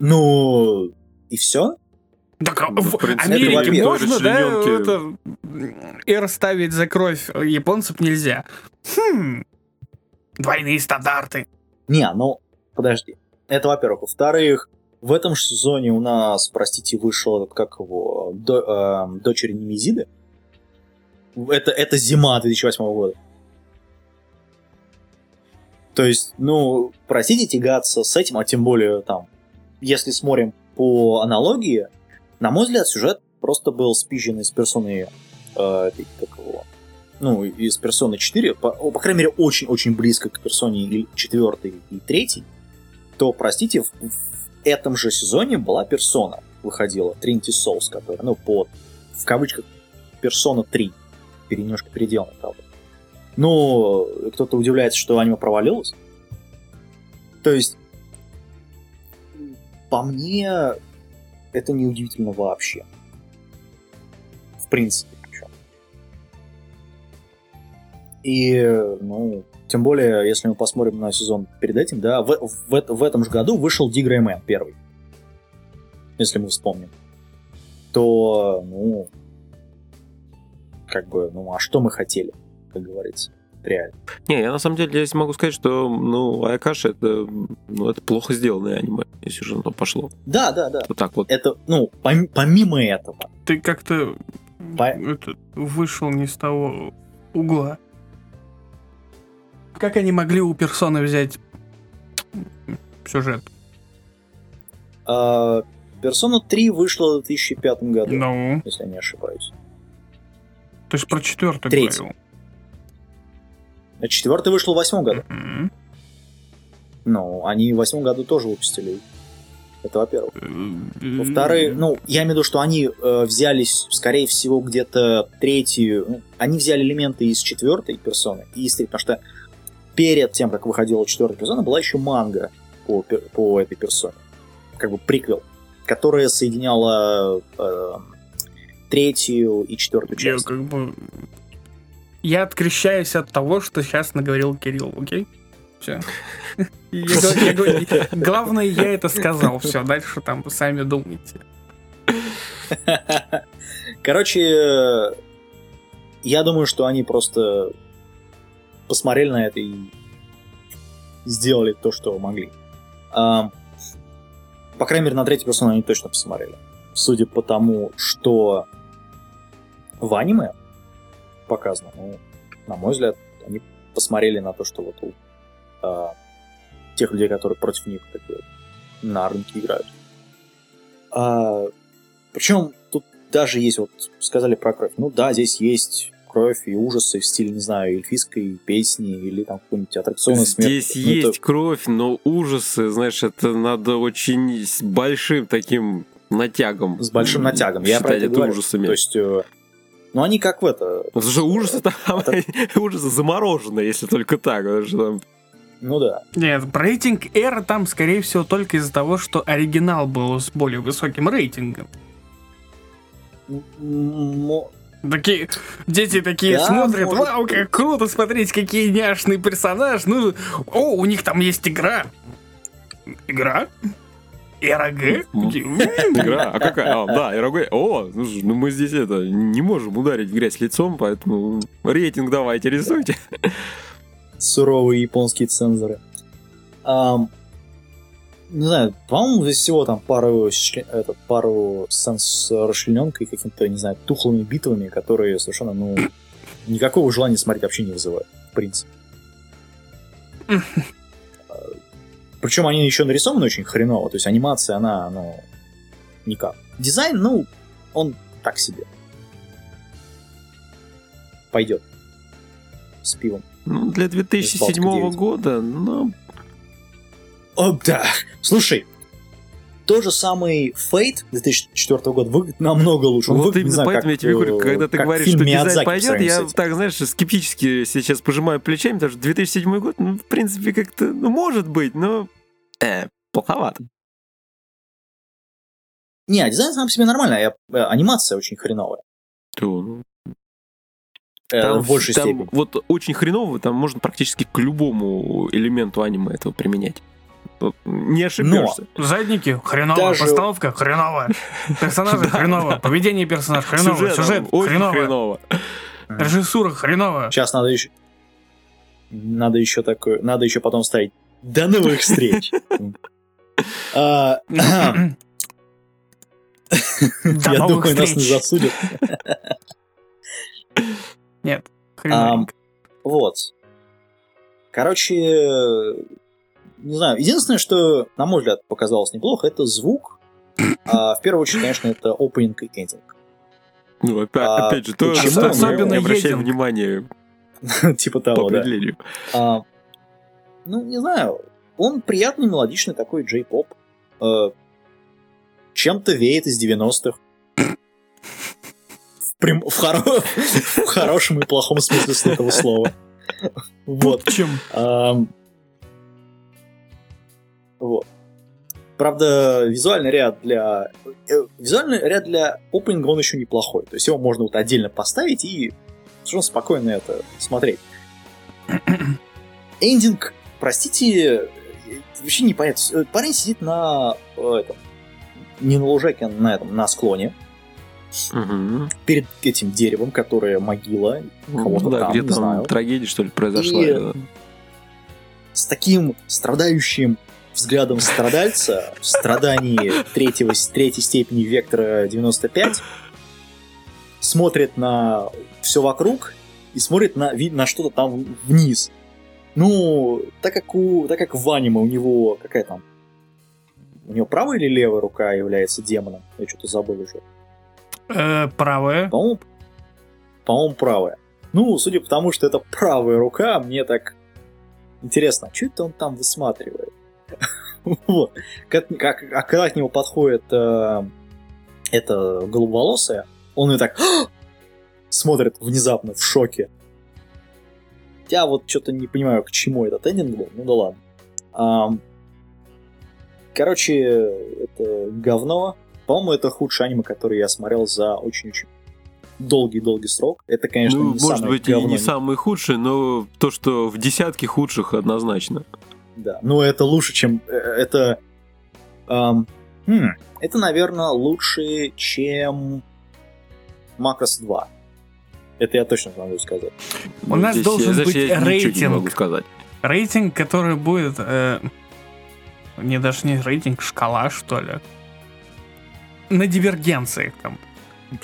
[0.00, 0.92] Ну,
[1.28, 1.76] и все?
[2.44, 5.16] Так ну, в, в Америке можно, да, это,
[6.06, 8.44] R ставить за кровь, японцев нельзя.
[8.96, 9.44] Хм,
[10.36, 11.48] двойные стандарты.
[11.88, 12.40] Не, ну,
[12.74, 13.16] подожди.
[13.48, 14.02] Это, во-первых.
[14.02, 20.06] Во-вторых, в этом же сезоне у нас, простите, вышел, как его, до, э, дочери Немезиды.
[21.34, 23.14] Это, это зима 2008 года.
[25.98, 29.26] То есть, ну, простите тягаться с этим, а тем более там,
[29.80, 31.88] если смотрим по аналогии,
[32.38, 35.08] на мой взгляд, сюжет просто был спизжен из персоны,
[35.56, 36.64] э, как его,
[37.18, 42.44] ну, из персоны 4, по, по крайней мере, очень-очень близко к персоне 4 и 3,
[43.16, 44.12] то, простите, в, в
[44.62, 48.68] этом же сезоне была персона, выходила, Trinity Souls, которая, ну, по,
[49.14, 49.64] в кавычках,
[50.20, 50.92] персона 3,
[51.50, 52.62] немножко переделана, правда.
[53.38, 55.94] Но кто-то удивляется, что аниме провалилось.
[57.44, 57.76] То есть,
[59.88, 60.50] по мне,
[61.52, 62.84] это неудивительно вообще.
[64.58, 65.46] В принципе, причем.
[68.24, 68.60] И,
[69.00, 73.24] ну, тем более, если мы посмотрим на сезон перед этим, да, в, в, в этом
[73.24, 74.74] же году вышел Дигра Мэн первый.
[76.18, 76.90] Если мы вспомним.
[77.92, 79.06] То, ну,
[80.88, 82.32] как бы, ну, а что мы хотели,
[82.78, 83.96] как говорится, реально.
[84.28, 87.26] Не, я на самом деле здесь могу сказать, что, ну, Аякаши это,
[87.68, 90.10] ну, это плохо сделанное аниме, если же оно пошло.
[90.26, 90.80] Да, да, да.
[90.88, 91.30] Вот так вот.
[91.30, 93.18] Это, ну, пом- помимо этого.
[93.44, 94.16] Ты как-то
[94.76, 94.84] По...
[94.84, 96.92] это, вышел не с того
[97.34, 97.78] угла.
[99.74, 101.38] Как они могли у персоны взять
[103.06, 103.42] сюжет?
[105.06, 105.62] А,
[106.02, 108.62] Персона 3 вышла в 2005 году, ну.
[108.64, 109.52] если я не ошибаюсь.
[110.88, 112.14] Ты же про четвертый говорил.
[114.00, 115.22] А четвертый вышел в восьмом году.
[115.28, 115.70] Mm-hmm.
[117.06, 118.98] Ну, они в восьмом году тоже выпустили.
[119.82, 120.34] Это во-первых.
[121.00, 126.04] Во-вторых, ну, я имею в виду, что они э, взялись, скорее всего, где-то третью...
[126.08, 129.20] Ну, они взяли элементы из четвертой персоны и из третьей, потому что
[129.94, 132.50] перед тем, как выходила четвертая персона, была еще манга
[132.86, 134.14] по, по этой персоне.
[134.78, 135.42] Как бы приквел,
[135.86, 137.92] которая соединяла э,
[138.90, 140.44] третью и четвертую часть.
[140.44, 140.92] Я как бы...
[142.28, 145.26] Я открещаюсь от того, что сейчас наговорил Кирилл, окей?
[145.80, 145.98] Все.
[148.12, 149.58] Главное, я это сказал.
[149.60, 151.40] Все, дальше там вы сами думайте.
[154.02, 155.14] Короче,
[156.22, 157.70] я думаю, что они просто
[158.88, 159.90] посмотрели на это и
[161.24, 162.52] сделали то, что могли.
[163.10, 163.50] А,
[164.76, 166.58] по крайней мере, на третью персону они точно посмотрели.
[166.92, 168.66] Судя по тому, что
[169.98, 170.52] в аниме
[171.48, 172.18] показано, ну,
[172.66, 173.60] на мой взгляд, они
[173.94, 175.12] посмотрели на то, что вот у
[175.82, 176.14] а,
[176.94, 178.40] тех людей, которые против них как бы,
[179.02, 179.86] на рынке играют.
[181.10, 181.66] А,
[182.32, 184.92] причем тут даже есть, вот сказали про кровь.
[184.96, 189.58] Ну да, здесь есть кровь и ужасы в стиле, не знаю, эльфийской песни или там
[189.58, 190.80] какой-нибудь аттракционной смерти.
[190.80, 191.40] Здесь ну, есть это...
[191.40, 197.02] кровь, но ужасы, знаешь, это надо очень с большим таким натягом.
[197.02, 198.52] С большим натягом, я про это, говорю.
[198.52, 198.86] ужасами.
[198.86, 199.16] То есть,
[200.14, 201.04] ну они как в это...
[201.14, 201.94] Ну, слушай, ужасы там,
[202.76, 204.64] ужасы заморожены, если только так.
[205.80, 206.22] Ну да.
[206.34, 211.28] Нет, рейтинг R там, скорее всего, только из-за того, что оригинал был с более высоким
[211.28, 211.86] рейтингом.
[215.08, 215.48] Такие,
[215.86, 217.28] дети такие да, смотрят, может...
[217.28, 220.06] вау, как круто смотреть, какие няшный персонаж.
[220.06, 220.34] Ну,
[220.66, 222.06] о, у них там есть игра.
[223.28, 223.68] Игра?
[224.60, 225.26] РГ?
[225.34, 226.50] Игра?
[226.50, 227.02] А какая?
[227.02, 227.68] А, да, РГ.
[227.70, 233.16] О, ну мы здесь это не можем ударить в грязь лицом, поэтому рейтинг давайте рисуйте.
[234.38, 235.98] Суровые японские цензоры
[238.50, 243.96] не знаю, по-моему, здесь всего там пару, этот, пару сцен с расчлененкой, какими-то, не знаю,
[244.06, 245.96] тухлыми битвами, которые совершенно, ну,
[246.66, 248.90] никакого желания смотреть вообще не вызывают, в принципе.
[252.40, 255.42] Причем они еще нарисованы очень хреново, то есть анимация, она, ну,
[256.26, 256.54] никак.
[256.78, 257.46] Дизайн, ну,
[257.94, 258.84] он так себе.
[261.50, 261.82] Пойдет.
[263.02, 263.42] С пивом.
[263.64, 266.12] Ну, для 2007 года, ну,
[267.58, 268.04] о, да.
[268.40, 268.86] Слушай,
[269.88, 273.32] то же самый Fate 2004 года выглядит намного лучше.
[273.32, 276.46] Вот выглядит, именно поэтому как, я тебе говорю, когда ты говоришь, что дизайн пойдет, я
[276.54, 281.30] так, знаешь, скептически сейчас пожимаю плечами, потому что 2007 год, ну, в принципе, как-то, ну,
[281.30, 282.28] может быть, но
[282.84, 283.82] э, плоховато.
[286.26, 289.00] Не, а дизайн сам по себе нормальный, а э, анимация очень хреновая.
[289.56, 290.02] То, ну,
[291.50, 292.48] э, там, в большей там степени.
[292.52, 297.02] Вот очень хреново, там можно практически к любому элементу аниме этого применять.
[297.84, 298.86] Не ошибешься.
[298.96, 300.24] Но задники хреново, Даже...
[300.24, 301.28] постановка хреново,
[301.80, 304.92] персонажи хреново, поведение персонажа хреново, сюжет хреново.
[304.92, 305.40] хреново.
[306.08, 307.30] Режиссура хреново.
[307.30, 307.90] Сейчас надо еще...
[309.10, 310.20] Надо еще такое...
[310.22, 312.50] Надо еще потом ставить до новых встреч.
[313.92, 314.38] А,
[316.70, 318.72] Я думаю, нас не засудят.
[321.42, 321.66] Нет,
[323.02, 323.34] Вот.
[324.70, 325.94] Короче,
[326.78, 330.18] не знаю, единственное, что, на мой взгляд, показалось неплохо, это звук.
[330.84, 333.00] А, в первую очередь, конечно, это opening и ending.
[334.02, 337.08] Ну, опять, а, опять же, то, что особенно не обращаем внимания
[337.98, 338.64] типа того, да.
[339.34, 339.62] А,
[340.64, 341.40] ну, не знаю,
[341.76, 343.68] он приятный, мелодичный такой джей-поп.
[344.20, 344.52] А,
[345.74, 347.18] чем-то веет из 90-х.
[347.56, 350.00] В, прям, в, хоро...
[350.00, 352.92] в хорошем и плохом смысле этого слова.
[353.86, 354.24] Вот.
[354.24, 354.48] Чем?
[354.72, 355.16] А,
[357.78, 358.06] вот.
[358.96, 360.88] Правда, визуальный ряд для...
[361.28, 363.84] Э, визуальный ряд для опенинга, он еще неплохой.
[363.84, 365.72] То есть его можно вот отдельно поставить и
[366.18, 367.78] совершенно спокойно это смотреть.
[369.80, 371.48] Эндинг, простите,
[372.20, 373.04] вообще непонятно.
[373.12, 374.76] Парень сидит на э, этом,
[375.60, 377.34] не на лужайке, а на этом, на склоне.
[378.32, 378.88] Угу.
[379.06, 383.80] Перед этим деревом, которое могила кого-то да, там, где там трагедия, что ли, произошла.
[383.80, 384.12] И.
[385.52, 387.18] С таким страдающим
[387.58, 392.82] взглядом страдальца в страдании третьего, третьей степени вектора 95
[394.20, 395.28] смотрит на
[395.60, 396.34] все вокруг
[396.74, 398.90] и смотрит на, на что-то там вниз.
[399.54, 402.82] Ну, так как, у, так как в аниме у него какая там...
[404.06, 406.22] У него правая или левая рука является демоном?
[406.38, 407.20] Я что-то забыл уже.
[408.08, 409.10] Э, правая.
[409.10, 409.38] По-моему,
[410.44, 411.16] по-моему, правая.
[411.52, 414.14] Ну, судя по тому, что это правая рука, мне так
[415.02, 416.92] интересно, что это он там высматривает?
[418.06, 418.32] Вот.
[418.68, 421.04] Как, как, а когда к нему подходит э,
[421.90, 423.98] эта голубоволосая, он и так
[425.08, 426.70] смотрит внезапно в шоке.
[428.28, 431.00] Я вот что-то не понимаю, к чему этот эндинг был, ну да ладно.
[431.52, 431.90] А,
[433.54, 435.76] короче, это говно.
[436.06, 438.68] По-моему, это худшее аниме, которое я смотрел за очень-очень
[439.38, 440.42] долгий-долгий срок.
[440.46, 441.88] Это, конечно, ну, не может самое быть, говно.
[441.88, 445.64] и не самый худший, но то, что в десятке худших однозначно.
[446.18, 447.40] Да, ну это лучше, чем...
[447.46, 448.18] Э, это...
[449.06, 449.46] Эм,
[449.86, 452.82] хм, это, наверное, лучше, чем
[453.98, 454.68] Макрос 2.
[455.58, 456.72] Это я точно могу сказать.
[457.26, 458.76] У нас Здесь должен я, быть я рейтинг.
[458.76, 459.44] Не могу сказать.
[459.82, 461.14] Рейтинг, который будет...
[461.18, 461.60] Э,
[462.76, 464.74] не даже не рейтинг, шкала, что ли.
[466.30, 467.32] На дивергенции.
[467.42, 467.58] Там.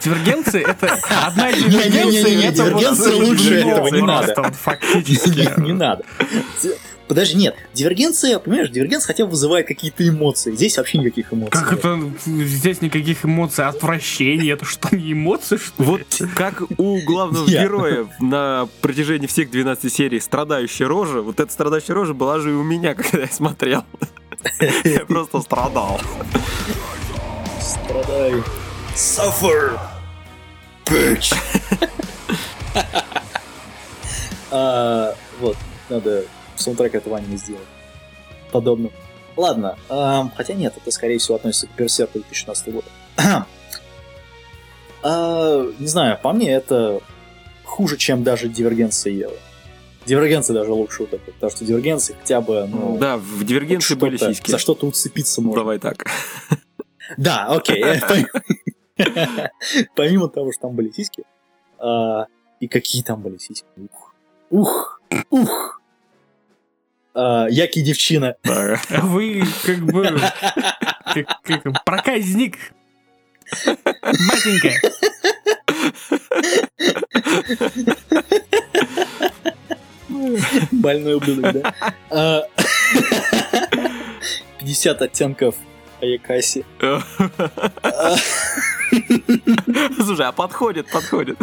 [0.03, 2.53] Дивергенции это одна дивергенция.
[2.53, 4.53] Дивергенция лучше этого не надо.
[4.53, 5.61] Фактически.
[5.61, 6.05] Не надо.
[7.07, 10.53] Подожди, нет, дивергенция, понимаешь, дивергенция хотя бы вызывает какие-то эмоции.
[10.53, 11.53] Здесь вообще никаких эмоций.
[11.53, 11.85] Как нет.
[11.85, 12.13] это?
[12.25, 16.01] Здесь никаких эмоций, отвращение, это что, не эмоции, что Вот
[16.35, 22.15] как у главного героя на протяжении всех 12 серий страдающая рожа, вот эта страдающая рожа
[22.15, 23.85] была же и у меня, когда я смотрел.
[24.85, 26.01] Я просто страдал.
[27.61, 28.45] Страдаю.
[28.95, 29.79] Suffer!
[30.87, 31.35] Bitch!
[34.51, 35.57] а, вот,
[35.89, 36.25] надо
[36.57, 37.63] саундтрек этого аниме сделать.
[38.53, 38.91] Подобно.
[39.37, 42.87] Ладно, эм, хотя нет, это скорее всего относится к Берсерку 2016 года.
[45.03, 47.01] э, не знаю, по мне это
[47.65, 49.37] хуже, чем даже Дивергенция Евы.
[50.07, 52.99] Дивергенция даже лучше вот это, потому что Дивергенция хотя бы, ну...
[52.99, 54.51] Да, в Дивергенции были сиськи.
[54.51, 55.63] За что-то уцепиться можно.
[55.63, 56.05] Давай так.
[57.19, 57.85] Да, окей.
[59.97, 61.25] Помимо того, что там были сиськи,
[61.79, 62.27] а,
[62.61, 63.67] и какие там были сиськи.
[64.51, 65.81] Ух, ух,
[67.15, 68.37] э, як и девчина.
[68.43, 70.21] Вы как бы
[71.15, 72.59] как, как, проказник.
[74.03, 74.71] Батенька.
[80.73, 81.53] Больной ублюдок,
[82.11, 82.47] да?
[84.61, 85.55] 50 а, оттенков
[86.01, 86.65] Аякаси.
[89.97, 91.39] Слушай, а подходит, подходит.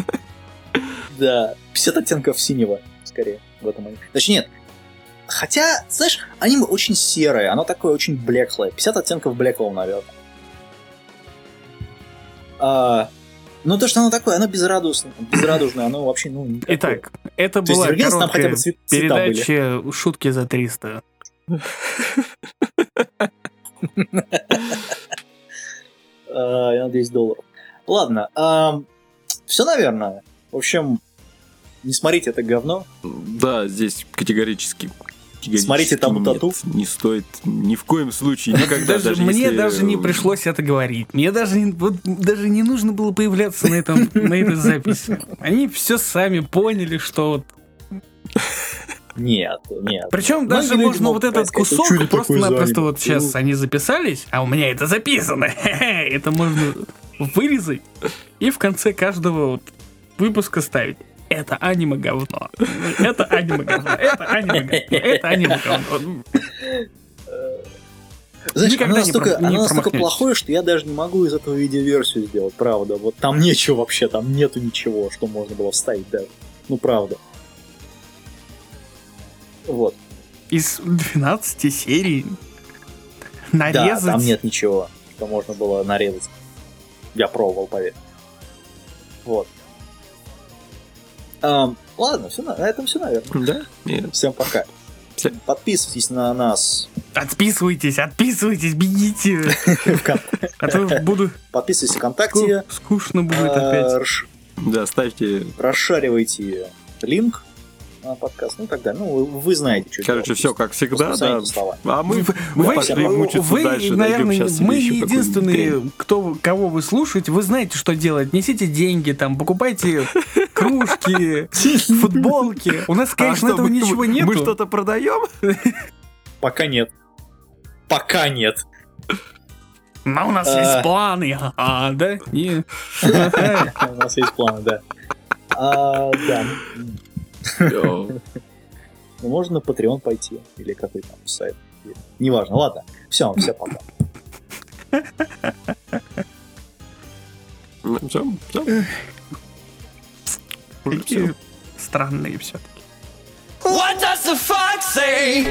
[1.18, 4.00] Да, 50 оттенков синего, скорее, в этом аниме.
[4.14, 4.50] Точнее, нет,
[5.32, 8.72] Хотя, знаешь, аниме очень серое, оно такое очень блеклое.
[8.72, 10.14] 50 оттенков блеклого, наверное.
[12.60, 13.10] А,
[13.64, 16.76] ну, то, что оно такое, оно безрадостное, безрадужное, оно вообще, ну, никакое.
[16.76, 19.92] Итак, это была есть, короткая хотя бы цвет, передача были.
[19.92, 21.02] «Шутки за 300».
[26.34, 27.44] А, я надеюсь, долларов.
[27.88, 28.30] Ладно,
[29.46, 30.22] все, наверное.
[30.52, 31.02] В общем,
[31.84, 32.86] не смотрите это говно.
[33.04, 34.90] Да, здесь категорически
[35.58, 36.54] Смотрите там тату.
[36.66, 38.94] Не стоит ни в коем случае, никогда.
[38.94, 39.58] Даже, даже мне если...
[39.58, 41.14] даже не пришлось это говорить.
[41.14, 45.20] Мне даже, вот, даже не нужно было появляться на, этом, на этой записи.
[45.40, 47.46] Они все сами поняли, что вот
[49.16, 50.06] нет, нет.
[50.10, 54.86] Причем даже можно вот этот кусок просто-напросто вот сейчас они записались, а у меня это
[54.86, 55.46] записано.
[55.46, 56.74] это можно
[57.20, 57.82] вырезать
[58.40, 59.64] и в конце каждого вот
[60.18, 60.98] выпуска ставить.
[61.32, 62.50] Это аниме говно.
[63.00, 63.90] Это аниме говно.
[63.92, 64.98] Это аниме говно.
[64.98, 66.24] Это аниме говно.
[68.54, 71.34] Знаешь, Никогда оно настолько, не, не оно настолько плохое, что я даже не могу из
[71.34, 72.98] этого видеоверсию сделать, правда.
[72.98, 76.28] Вот там нечего вообще, там нету ничего, что можно было вставить даже.
[76.68, 77.18] Ну, правда.
[79.68, 79.96] Вот.
[80.50, 82.26] Из 12 серий
[83.52, 84.06] нарезать...
[84.06, 86.30] Да, там нет ничего, что можно было нарезать.
[87.14, 87.94] Я пробовал, поверь.
[89.24, 89.48] Вот.
[91.42, 93.46] Um, ладно, все, на этом все, наверное.
[93.46, 93.62] Да?
[93.86, 94.14] Нет.
[94.14, 94.64] Всем пока.
[95.46, 96.90] Подписывайтесь на нас.
[97.14, 99.56] Отписывайтесь, отписывайтесь, бегите.
[100.60, 101.30] А то буду...
[101.52, 102.64] Подписывайтесь ВКонтакте.
[102.70, 104.02] Скучно будет опять.
[104.58, 105.46] Да, ставьте...
[105.58, 106.68] Расшаривайте
[107.02, 107.44] линк
[108.20, 109.02] подкаст, ну так далее.
[109.04, 111.42] Ну, вы знаете, что Короче, все как всегда, да.
[111.42, 111.78] Слова.
[111.84, 112.26] А мы,
[112.56, 113.96] мы вы, пошли мучиться вы, дальше.
[113.96, 118.34] Наверное, мы единственные, кто, кого вы слушаете, вы знаете, что делать.
[118.34, 120.08] Несите деньги, там, покупайте
[120.54, 121.48] кружки,
[121.94, 122.84] футболки.
[122.88, 124.26] У нас, а конечно, этого ничего нет.
[124.26, 125.28] Мы что-то продаем?
[126.42, 126.92] Пока нет.
[127.88, 128.66] Пока нет.
[130.04, 130.82] Но у нас есть а.
[130.82, 131.38] планы.
[131.58, 132.18] А, да?
[132.32, 132.64] Не.
[133.04, 134.82] У нас есть планы, да.
[135.56, 136.46] А, да.
[137.60, 138.22] Ну,
[139.22, 140.40] можно на Patreon пойти.
[140.58, 141.56] Или какой там сайт.
[142.20, 142.56] Неважно.
[142.56, 142.84] Ладно.
[143.10, 143.78] Все, все, пока.
[148.08, 148.84] Все, все.
[150.84, 151.36] Какие
[151.78, 152.82] странные все-таки.
[153.64, 155.46] What does the fox say?